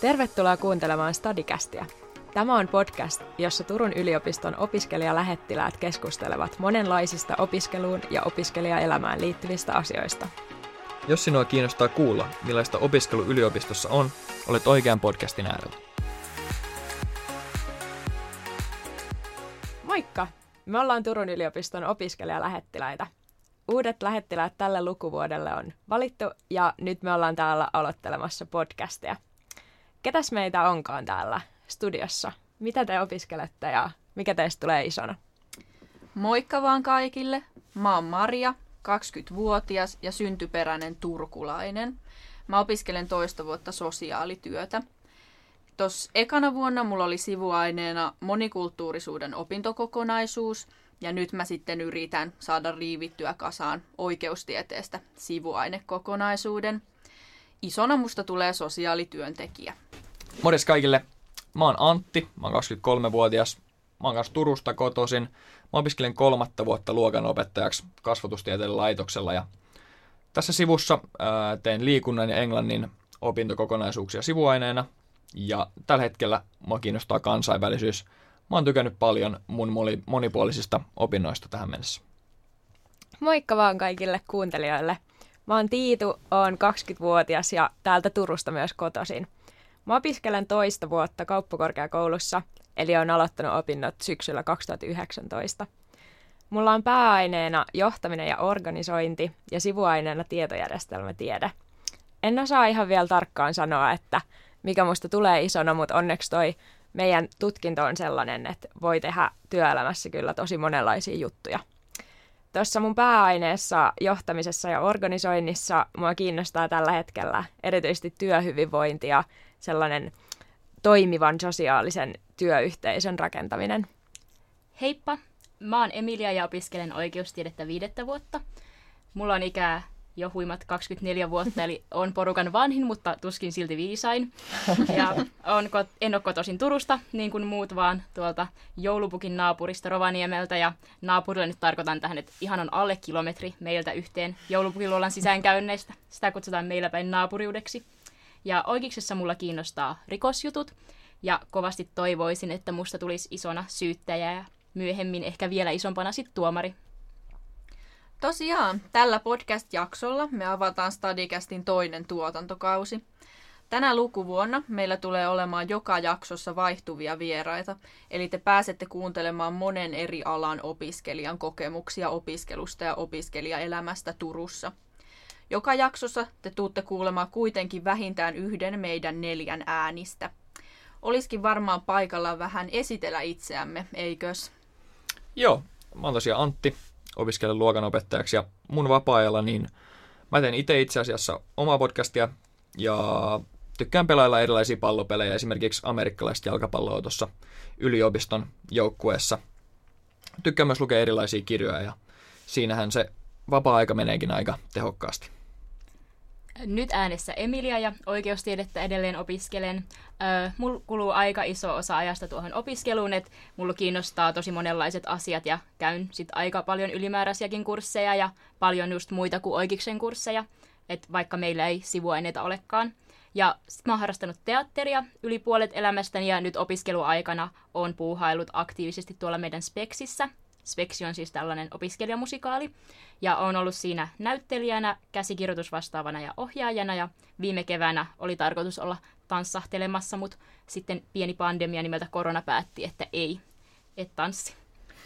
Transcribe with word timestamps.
Tervetuloa 0.00 0.56
kuuntelemaan 0.56 1.14
Stadikästiä. 1.14 1.86
Tämä 2.34 2.58
on 2.58 2.68
podcast, 2.68 3.22
jossa 3.38 3.64
Turun 3.64 3.92
yliopiston 3.92 4.56
opiskelijalähettiläät 4.58 5.76
keskustelevat 5.76 6.58
monenlaisista 6.58 7.34
opiskeluun 7.38 8.00
ja 8.10 8.22
opiskelijaelämään 8.22 9.20
liittyvistä 9.20 9.72
asioista. 9.72 10.28
Jos 11.08 11.24
sinua 11.24 11.44
kiinnostaa 11.44 11.88
kuulla, 11.88 12.28
millaista 12.44 12.78
opiskelu 12.78 13.22
yliopistossa 13.22 13.88
on, 13.88 14.10
olet 14.48 14.66
oikean 14.66 15.00
podcastin 15.00 15.46
äärellä. 15.46 15.76
Moikka! 19.82 20.26
Me 20.66 20.80
ollaan 20.80 21.02
Turun 21.02 21.28
yliopiston 21.28 21.84
opiskelijalähettiläitä. 21.84 23.06
Uudet 23.72 24.02
lähettiläät 24.02 24.52
tälle 24.58 24.82
lukuvuodelle 24.82 25.54
on 25.54 25.72
valittu 25.90 26.24
ja 26.50 26.74
nyt 26.80 27.02
me 27.02 27.12
ollaan 27.12 27.36
täällä 27.36 27.68
aloittelemassa 27.72 28.46
podcasteja. 28.46 29.16
Ketäs 30.08 30.32
meitä 30.32 30.68
onkaan 30.68 31.04
täällä 31.04 31.40
studiossa? 31.66 32.32
Mitä 32.58 32.84
te 32.84 33.00
opiskelette 33.00 33.66
ja 33.70 33.90
mikä 34.14 34.34
teistä 34.34 34.60
tulee 34.60 34.84
isona? 34.84 35.14
Moikka 36.14 36.62
vaan 36.62 36.82
kaikille. 36.82 37.42
Mä 37.74 37.94
oon 37.94 38.04
Maria, 38.04 38.54
20-vuotias 38.88 39.98
ja 40.02 40.12
syntyperäinen 40.12 40.96
turkulainen. 40.96 42.00
Mä 42.46 42.60
opiskelen 42.60 43.08
toista 43.08 43.44
vuotta 43.44 43.72
sosiaalityötä. 43.72 44.82
Tuossa 45.76 46.10
ekana 46.14 46.54
vuonna 46.54 46.84
mulla 46.84 47.04
oli 47.04 47.18
sivuaineena 47.18 48.14
monikulttuurisuuden 48.20 49.34
opintokokonaisuus, 49.34 50.68
ja 51.00 51.12
nyt 51.12 51.32
mä 51.32 51.44
sitten 51.44 51.80
yritän 51.80 52.32
saada 52.38 52.72
riivittyä 52.72 53.34
kasaan 53.34 53.82
oikeustieteestä 53.98 55.00
sivuainekokonaisuuden. 55.16 56.82
Isona 57.62 57.96
musta 57.96 58.24
tulee 58.24 58.52
sosiaalityöntekijä. 58.52 59.74
Morjes 60.42 60.64
kaikille. 60.64 61.04
Mä 61.54 61.64
oon 61.64 61.74
Antti, 61.78 62.28
mä 62.40 62.48
oon 62.48 62.62
23-vuotias. 63.08 63.58
Mä 64.02 64.08
oon 64.08 64.14
kanssa 64.14 64.32
Turusta 64.32 64.74
kotoisin. 64.74 65.22
Mä 65.62 65.78
opiskelen 65.78 66.14
kolmatta 66.14 66.64
vuotta 66.64 66.92
luokanopettajaksi 66.92 67.84
kasvatustieteiden 68.02 68.76
laitoksella 68.76 69.32
ja 69.32 69.46
tässä 70.32 70.52
sivussa 70.52 70.98
ää, 71.18 71.56
teen 71.56 71.84
liikunnan 71.84 72.30
ja 72.30 72.36
englannin 72.36 72.88
opintokokonaisuuksia 73.20 74.22
sivuaineena 74.22 74.84
ja 75.34 75.66
tällä 75.86 76.02
hetkellä 76.02 76.42
mua 76.66 76.78
kiinnostaa 76.78 77.20
kansainvälisyys. 77.20 78.04
Mä 78.50 78.56
oon 78.56 78.64
tykännyt 78.64 78.98
paljon 78.98 79.40
mun 79.46 79.72
monipuolisista 80.06 80.80
opinnoista 80.96 81.48
tähän 81.48 81.70
mennessä. 81.70 82.00
Moikka 83.20 83.56
vaan 83.56 83.78
kaikille 83.78 84.20
kuuntelijoille. 84.30 84.98
Mä 85.46 85.56
oon 85.56 85.68
Tiitu, 85.68 86.20
oon 86.30 86.52
20-vuotias 86.52 87.52
ja 87.52 87.70
täältä 87.82 88.10
Turusta 88.10 88.50
myös 88.50 88.72
kotoisin. 88.72 89.26
Mä 89.88 89.96
opiskelen 89.96 90.46
toista 90.46 90.90
vuotta 90.90 91.24
kauppakorkeakoulussa, 91.24 92.42
eli 92.76 92.96
on 92.96 93.10
aloittanut 93.10 93.54
opinnot 93.54 93.94
syksyllä 94.02 94.42
2019. 94.42 95.66
Mulla 96.50 96.72
on 96.72 96.82
pääaineena 96.82 97.64
johtaminen 97.74 98.28
ja 98.28 98.36
organisointi 98.36 99.32
ja 99.52 99.60
sivuaineena 99.60 100.24
tietojärjestelmätiede. 100.24 101.50
En 102.22 102.38
osaa 102.38 102.66
ihan 102.66 102.88
vielä 102.88 103.06
tarkkaan 103.06 103.54
sanoa, 103.54 103.92
että 103.92 104.20
mikä 104.62 104.84
musta 104.84 105.08
tulee 105.08 105.42
isona, 105.42 105.74
mutta 105.74 105.94
onneksi 105.94 106.30
toi 106.30 106.54
meidän 106.92 107.28
tutkinto 107.38 107.84
on 107.84 107.96
sellainen, 107.96 108.46
että 108.46 108.68
voi 108.80 109.00
tehdä 109.00 109.30
työelämässä 109.50 110.10
kyllä 110.10 110.34
tosi 110.34 110.58
monenlaisia 110.58 111.16
juttuja. 111.16 111.58
Tuossa 112.52 112.80
mun 112.80 112.94
pääaineessa, 112.94 113.92
johtamisessa 114.00 114.70
ja 114.70 114.80
organisoinnissa 114.80 115.86
mua 115.98 116.14
kiinnostaa 116.14 116.68
tällä 116.68 116.92
hetkellä 116.92 117.44
erityisesti 117.62 118.14
työhyvinvointi 118.18 119.08
ja 119.08 119.24
sellainen 119.60 120.12
toimivan 120.82 121.40
sosiaalisen 121.40 122.14
työyhteisön 122.36 123.18
rakentaminen. 123.18 123.86
Heippa, 124.80 125.18
mä 125.60 125.80
oon 125.80 125.90
Emilia 125.92 126.32
ja 126.32 126.44
opiskelen 126.44 126.92
oikeustiedettä 126.92 127.66
viidettä 127.66 128.06
vuotta. 128.06 128.40
Mulla 129.14 129.34
on 129.34 129.42
ikää 129.42 129.82
jo 130.18 130.30
huimat 130.34 130.64
24 130.64 131.30
vuotta, 131.30 131.64
eli 131.64 131.82
on 131.90 132.12
porukan 132.12 132.52
vanhin, 132.52 132.86
mutta 132.86 133.16
tuskin 133.20 133.52
silti 133.52 133.76
viisain. 133.76 134.32
Ja 134.96 135.14
on, 135.46 135.68
en 136.00 136.14
ole 136.14 136.22
kotoisin 136.22 136.58
Turusta, 136.58 136.98
niin 137.12 137.30
kuin 137.30 137.46
muut, 137.46 137.74
vaan 137.74 138.02
tuolta 138.14 138.46
joulupukin 138.76 139.36
naapurista 139.36 139.88
Rovaniemeltä. 139.88 140.56
Ja 140.56 140.72
naapurille 141.00 141.46
nyt 141.46 141.60
tarkoitan 141.60 142.00
tähän, 142.00 142.18
että 142.18 142.32
ihan 142.40 142.60
on 142.60 142.74
alle 142.74 142.96
kilometri 142.96 143.54
meiltä 143.60 143.92
yhteen 143.92 144.36
joulupukin 144.48 144.90
luolan 144.90 145.10
sisäänkäynneistä. 145.10 145.94
Sitä 146.10 146.32
kutsutaan 146.32 146.66
meillä 146.66 146.90
päin 146.90 147.10
naapuriudeksi. 147.10 147.84
Ja 148.44 148.64
oikeuksessa 148.66 149.14
mulla 149.14 149.34
kiinnostaa 149.34 149.98
rikosjutut, 150.08 150.74
ja 151.22 151.40
kovasti 151.50 151.88
toivoisin, 151.94 152.50
että 152.50 152.72
musta 152.72 152.98
tulisi 152.98 153.28
isona 153.30 153.64
syyttäjä 153.68 154.32
ja 154.32 154.44
myöhemmin 154.74 155.24
ehkä 155.24 155.50
vielä 155.50 155.70
isompana 155.70 156.12
sitten 156.12 156.34
tuomari. 156.34 156.74
Tosiaan, 158.20 158.80
tällä 158.92 159.20
podcast-jaksolla 159.20 160.28
me 160.30 160.46
avataan 160.46 160.92
Stadicastin 160.92 161.64
toinen 161.64 162.04
tuotantokausi. 162.04 163.04
Tänä 163.70 163.96
lukuvuonna 163.96 164.62
meillä 164.68 164.96
tulee 164.96 165.28
olemaan 165.28 165.68
joka 165.68 165.98
jaksossa 165.98 166.56
vaihtuvia 166.56 167.18
vieraita, 167.18 167.76
eli 168.10 168.28
te 168.28 168.38
pääsette 168.38 168.86
kuuntelemaan 168.86 169.52
monen 169.52 169.94
eri 169.94 170.22
alan 170.24 170.60
opiskelijan 170.62 171.38
kokemuksia 171.38 172.10
opiskelusta 172.10 172.84
ja 172.84 172.94
opiskelijaelämästä 172.94 174.14
Turussa. 174.18 174.72
Joka 175.50 175.74
jaksossa 175.74 176.26
te 176.42 176.50
tuutte 176.50 176.82
kuulemaan 176.82 177.30
kuitenkin 177.30 177.84
vähintään 177.84 178.36
yhden 178.36 178.80
meidän 178.80 179.20
neljän 179.20 179.62
äänistä. 179.66 180.30
Olisikin 181.02 181.42
varmaan 181.42 181.82
paikalla 181.82 182.38
vähän 182.38 182.68
esitellä 182.72 183.20
itseämme, 183.20 183.86
eikös? 183.94 184.52
Joo, 185.36 185.62
mä 185.94 186.06
oon 186.06 186.14
tosiaan 186.14 186.42
Antti, 186.42 186.76
opiskelen 187.18 187.58
luokanopettajaksi 187.58 188.36
ja 188.36 188.44
mun 188.68 188.88
vapaa-ajalla 188.88 189.42
niin 189.42 189.68
mä 190.32 190.40
teen 190.40 190.54
itse 190.54 190.80
itse 190.80 191.00
asiassa 191.00 191.40
omaa 191.56 191.78
podcastia 191.78 192.28
ja 192.78 192.96
tykkään 193.78 194.06
pelailla 194.06 194.40
erilaisia 194.40 194.76
pallopelejä, 194.76 195.34
esimerkiksi 195.34 195.82
amerikkalaista 195.84 196.48
jalkapalloa 196.48 197.02
tuossa 197.02 197.28
yliopiston 197.78 198.46
joukkueessa. 198.70 199.38
Tykkään 200.42 200.66
myös 200.66 200.80
lukea 200.80 200.98
erilaisia 201.00 201.42
kirjoja 201.42 201.80
ja 201.80 201.92
siinähän 202.46 202.92
se 202.92 203.10
vapaa-aika 203.50 203.94
meneekin 203.94 204.30
aika 204.30 204.58
tehokkaasti. 204.72 205.37
Nyt 206.66 206.88
äänessä 206.92 207.32
Emilia 207.32 207.78
ja 207.78 207.92
oikeustiedettä 208.06 208.82
edelleen 208.82 209.16
opiskelen. 209.16 209.84
Mulla 210.58 210.80
kuluu 210.86 211.10
aika 211.10 211.42
iso 211.42 211.74
osa 211.74 211.96
ajasta 211.96 212.28
tuohon 212.28 212.54
opiskeluun, 212.54 213.12
että 213.12 213.30
mulla 213.56 213.74
kiinnostaa 213.74 214.32
tosi 214.32 214.52
monenlaiset 214.52 215.02
asiat 215.06 215.46
ja 215.46 215.58
käyn 215.78 216.08
sit 216.12 216.28
aika 216.32 216.62
paljon 216.62 216.90
ylimääräisiäkin 216.90 217.64
kursseja 217.64 218.14
ja 218.14 218.30
paljon 218.58 218.92
just 218.92 219.10
muita 219.10 219.40
kuin 219.40 219.54
oikeiksen 219.54 219.98
kursseja, 219.98 220.44
että 220.88 221.08
vaikka 221.12 221.36
meillä 221.36 221.66
ei 221.66 221.80
sivuaineita 221.84 222.42
olekaan. 222.42 222.92
Ja 223.34 223.56
sit 223.68 223.86
mä 223.86 223.92
oon 223.92 224.00
harrastanut 224.00 224.36
teatteria 224.44 225.04
yli 225.22 225.38
puolet 225.38 225.70
elämästäni 225.74 226.28
ja 226.28 226.40
nyt 226.40 226.56
opiskeluaikana 226.56 227.48
on 227.74 227.94
puuhailut 227.94 228.50
aktiivisesti 228.52 229.16
tuolla 229.18 229.38
meidän 229.38 229.62
Speksissä, 229.62 230.28
Speksi 230.68 231.04
on 231.04 231.14
siis 231.14 231.32
tällainen 231.32 231.68
opiskelijamusikaali. 231.74 232.70
Ja 233.20 233.36
on 233.36 233.56
ollut 233.56 233.74
siinä 233.74 234.08
näyttelijänä, 234.18 234.96
käsikirjoitusvastaavana 235.12 236.20
ja 236.20 236.34
ohjaajana. 236.36 236.94
Ja 236.94 237.08
viime 237.40 237.64
keväänä 237.64 238.06
oli 238.18 238.36
tarkoitus 238.36 238.78
olla 238.78 238.96
tanssahtelemassa, 239.28 240.16
mutta 240.16 240.36
sitten 240.66 241.02
pieni 241.12 241.34
pandemia 241.34 241.82
nimeltä 241.82 242.06
korona 242.10 242.42
päätti, 242.42 242.84
että 242.84 243.06
ei, 243.12 243.40
et 243.96 244.10
tanssi. 244.16 244.54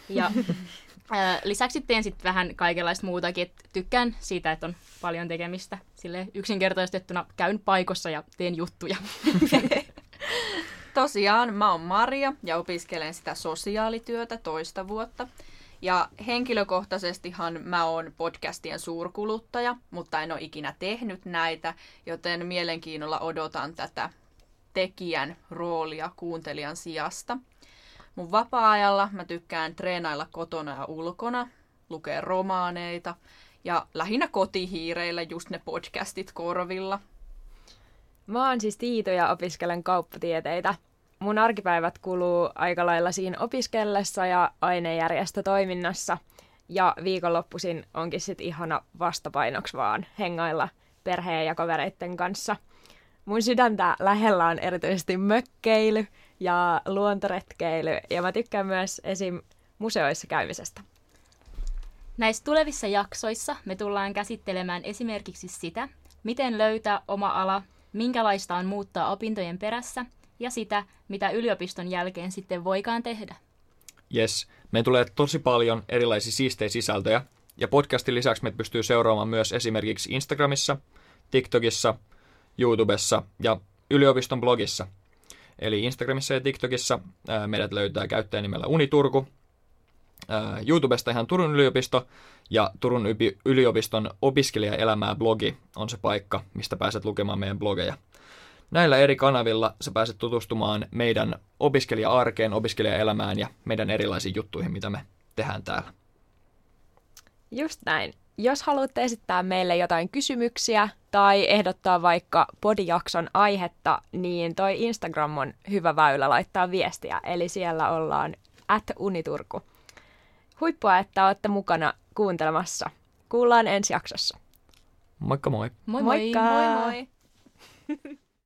Ja 0.09 0.31
ää, 1.11 1.41
lisäksi 1.43 1.81
teen 1.81 2.03
sitten 2.03 2.23
vähän 2.23 2.55
kaikenlaista 2.55 3.05
muutakin, 3.05 3.41
että 3.41 3.63
tykkään 3.73 4.15
siitä, 4.19 4.51
että 4.51 4.67
on 4.67 4.75
paljon 5.01 5.27
tekemistä. 5.27 5.77
Sille 5.95 6.27
yksinkertaistettuna 6.33 7.25
käyn 7.35 7.59
paikossa 7.59 8.09
ja 8.09 8.23
teen 8.37 8.55
juttuja. 8.57 8.97
Tosiaan, 10.93 11.53
mä 11.53 11.71
oon 11.71 11.81
Maria 11.81 12.33
ja 12.43 12.57
opiskelen 12.57 13.13
sitä 13.13 13.35
sosiaalityötä 13.35 14.37
toista 14.37 14.87
vuotta. 14.87 15.27
Ja 15.83 16.09
henkilökohtaisestihan 16.27 17.59
mä 17.63 17.85
oon 17.85 18.13
podcastien 18.17 18.79
suurkuluttaja, 18.79 19.75
mutta 19.91 20.21
en 20.21 20.31
ole 20.31 20.41
ikinä 20.41 20.75
tehnyt 20.79 21.25
näitä, 21.25 21.73
joten 22.05 22.45
mielenkiinnolla 22.45 23.19
odotan 23.19 23.75
tätä 23.75 24.09
tekijän 24.73 25.35
roolia 25.49 26.11
kuuntelijan 26.15 26.75
sijasta. 26.75 27.37
Mun 28.15 28.31
vapaa-ajalla 28.31 29.09
mä 29.11 29.25
tykkään 29.25 29.75
treenailla 29.75 30.27
kotona 30.31 30.75
ja 30.75 30.85
ulkona, 30.85 31.47
lukea 31.89 32.21
romaaneita 32.21 33.15
ja 33.63 33.87
lähinnä 33.93 34.27
kotihiireillä 34.27 35.21
just 35.21 35.49
ne 35.49 35.61
podcastit 35.65 36.31
korvilla. 36.31 36.99
Mä 38.27 38.49
oon 38.49 38.61
siis 38.61 38.77
Tiito 38.77 39.11
ja 39.11 39.29
opiskelen 39.29 39.83
kauppatieteitä 39.83 40.75
mun 41.23 41.37
arkipäivät 41.37 41.97
kuluu 41.99 42.49
aika 42.55 42.85
lailla 42.85 43.11
siinä 43.11 43.37
opiskellessa 43.39 44.25
ja 44.25 44.51
ainejärjestötoiminnassa. 44.61 46.17
Ja 46.69 46.95
viikonloppuisin 47.03 47.85
onkin 47.93 48.21
sitten 48.21 48.45
ihana 48.45 48.81
vastapainoksi 48.99 49.77
vaan 49.77 50.05
hengailla 50.19 50.69
perheen 51.03 51.45
ja 51.45 51.55
kavereiden 51.55 52.17
kanssa. 52.17 52.55
mun 53.25 53.41
sydäntä 53.41 53.95
lähellä 53.99 54.45
on 54.45 54.59
erityisesti 54.59 55.17
mökkeily 55.17 56.07
ja 56.39 56.81
luontoretkeily, 56.85 57.97
ja 58.09 58.21
mä 58.21 58.31
tykkään 58.31 58.65
myös 58.65 59.01
esim. 59.03 59.41
museoissa 59.79 60.27
käymisestä. 60.27 60.81
Näissä 62.17 62.43
tulevissa 62.43 62.87
jaksoissa 62.87 63.55
me 63.65 63.75
tullaan 63.75 64.13
käsittelemään 64.13 64.85
esimerkiksi 64.85 65.47
sitä, 65.47 65.89
miten 66.23 66.57
löytää 66.57 67.01
oma 67.07 67.29
ala, 67.29 67.61
minkälaista 67.93 68.55
on 68.55 68.65
muuttaa 68.65 69.11
opintojen 69.11 69.57
perässä 69.57 70.05
ja 70.39 70.49
sitä, 70.49 70.83
mitä 71.07 71.29
yliopiston 71.29 71.87
jälkeen 71.87 72.31
sitten 72.31 72.63
voikaan 72.63 73.03
tehdä. 73.03 73.35
Yes, 74.15 74.47
me 74.71 74.83
tulee 74.83 75.05
tosi 75.15 75.39
paljon 75.39 75.83
erilaisia 75.89 76.31
siistejä 76.31 76.69
sisältöjä, 76.69 77.21
ja 77.57 77.67
podcastin 77.67 78.15
lisäksi 78.15 78.43
me 78.43 78.51
pystyy 78.51 78.83
seuraamaan 78.83 79.27
myös 79.27 79.51
esimerkiksi 79.51 80.13
Instagramissa, 80.13 80.77
TikTokissa, 81.31 81.95
YouTubessa 82.57 83.23
ja 83.43 83.57
yliopiston 83.91 84.41
blogissa. 84.41 84.87
Eli 85.59 85.83
Instagramissa 85.83 86.33
ja 86.33 86.41
TikTokissa 86.41 86.99
meidät 87.47 87.73
löytää 87.73 88.07
käyttäjänimellä 88.07 88.67
Uniturku, 88.67 89.27
YouTubesta 90.67 91.11
ihan 91.11 91.27
Turun 91.27 91.53
yliopisto 91.53 92.07
ja 92.49 92.71
Turun 92.79 93.05
yliopiston 93.45 94.09
opiskelijaelämää 94.21 95.15
blogi 95.15 95.57
on 95.75 95.89
se 95.89 95.97
paikka, 95.97 96.43
mistä 96.53 96.77
pääset 96.77 97.05
lukemaan 97.05 97.39
meidän 97.39 97.59
blogeja. 97.59 97.97
Näillä 98.71 98.97
eri 98.97 99.15
kanavilla 99.15 99.75
sä 99.81 99.91
pääset 99.91 100.17
tutustumaan 100.17 100.85
meidän 100.91 101.35
opiskelija-arkeen, 101.59 102.53
opiskelijaelämään 102.53 103.39
ja 103.39 103.47
meidän 103.65 103.89
erilaisiin 103.89 104.35
juttuihin, 104.35 104.71
mitä 104.71 104.89
me 104.89 105.05
tehdään 105.35 105.63
täällä. 105.63 105.93
Just 107.51 107.79
näin. 107.85 108.13
Jos 108.37 108.63
haluatte 108.63 109.03
esittää 109.03 109.43
meille 109.43 109.77
jotain 109.77 110.09
kysymyksiä 110.09 110.89
tai 111.11 111.49
ehdottaa 111.49 112.01
vaikka 112.01 112.47
podijakson 112.61 113.29
aihetta, 113.33 114.01
niin 114.11 114.55
toi 114.55 114.83
Instagram 114.83 115.37
on 115.37 115.53
hyvä 115.71 115.95
väylä 115.95 116.29
laittaa 116.29 116.71
viestiä, 116.71 117.21
eli 117.23 117.49
siellä 117.49 117.89
ollaan 117.89 118.35
at 118.67 118.83
uniturku. 118.99 119.61
Huippua, 120.61 120.97
että 120.97 121.25
olette 121.25 121.47
mukana 121.47 121.93
kuuntelemassa. 122.15 122.89
Kuullaan 123.29 123.67
ensi 123.67 123.93
jaksossa. 123.93 124.37
Moikka 125.19 125.49
moi! 125.49 125.71
Moi 125.85 126.03
moi! 126.03 126.17
Moikka! 126.17 126.41
Moi 126.41 126.67
moi! 126.67 127.07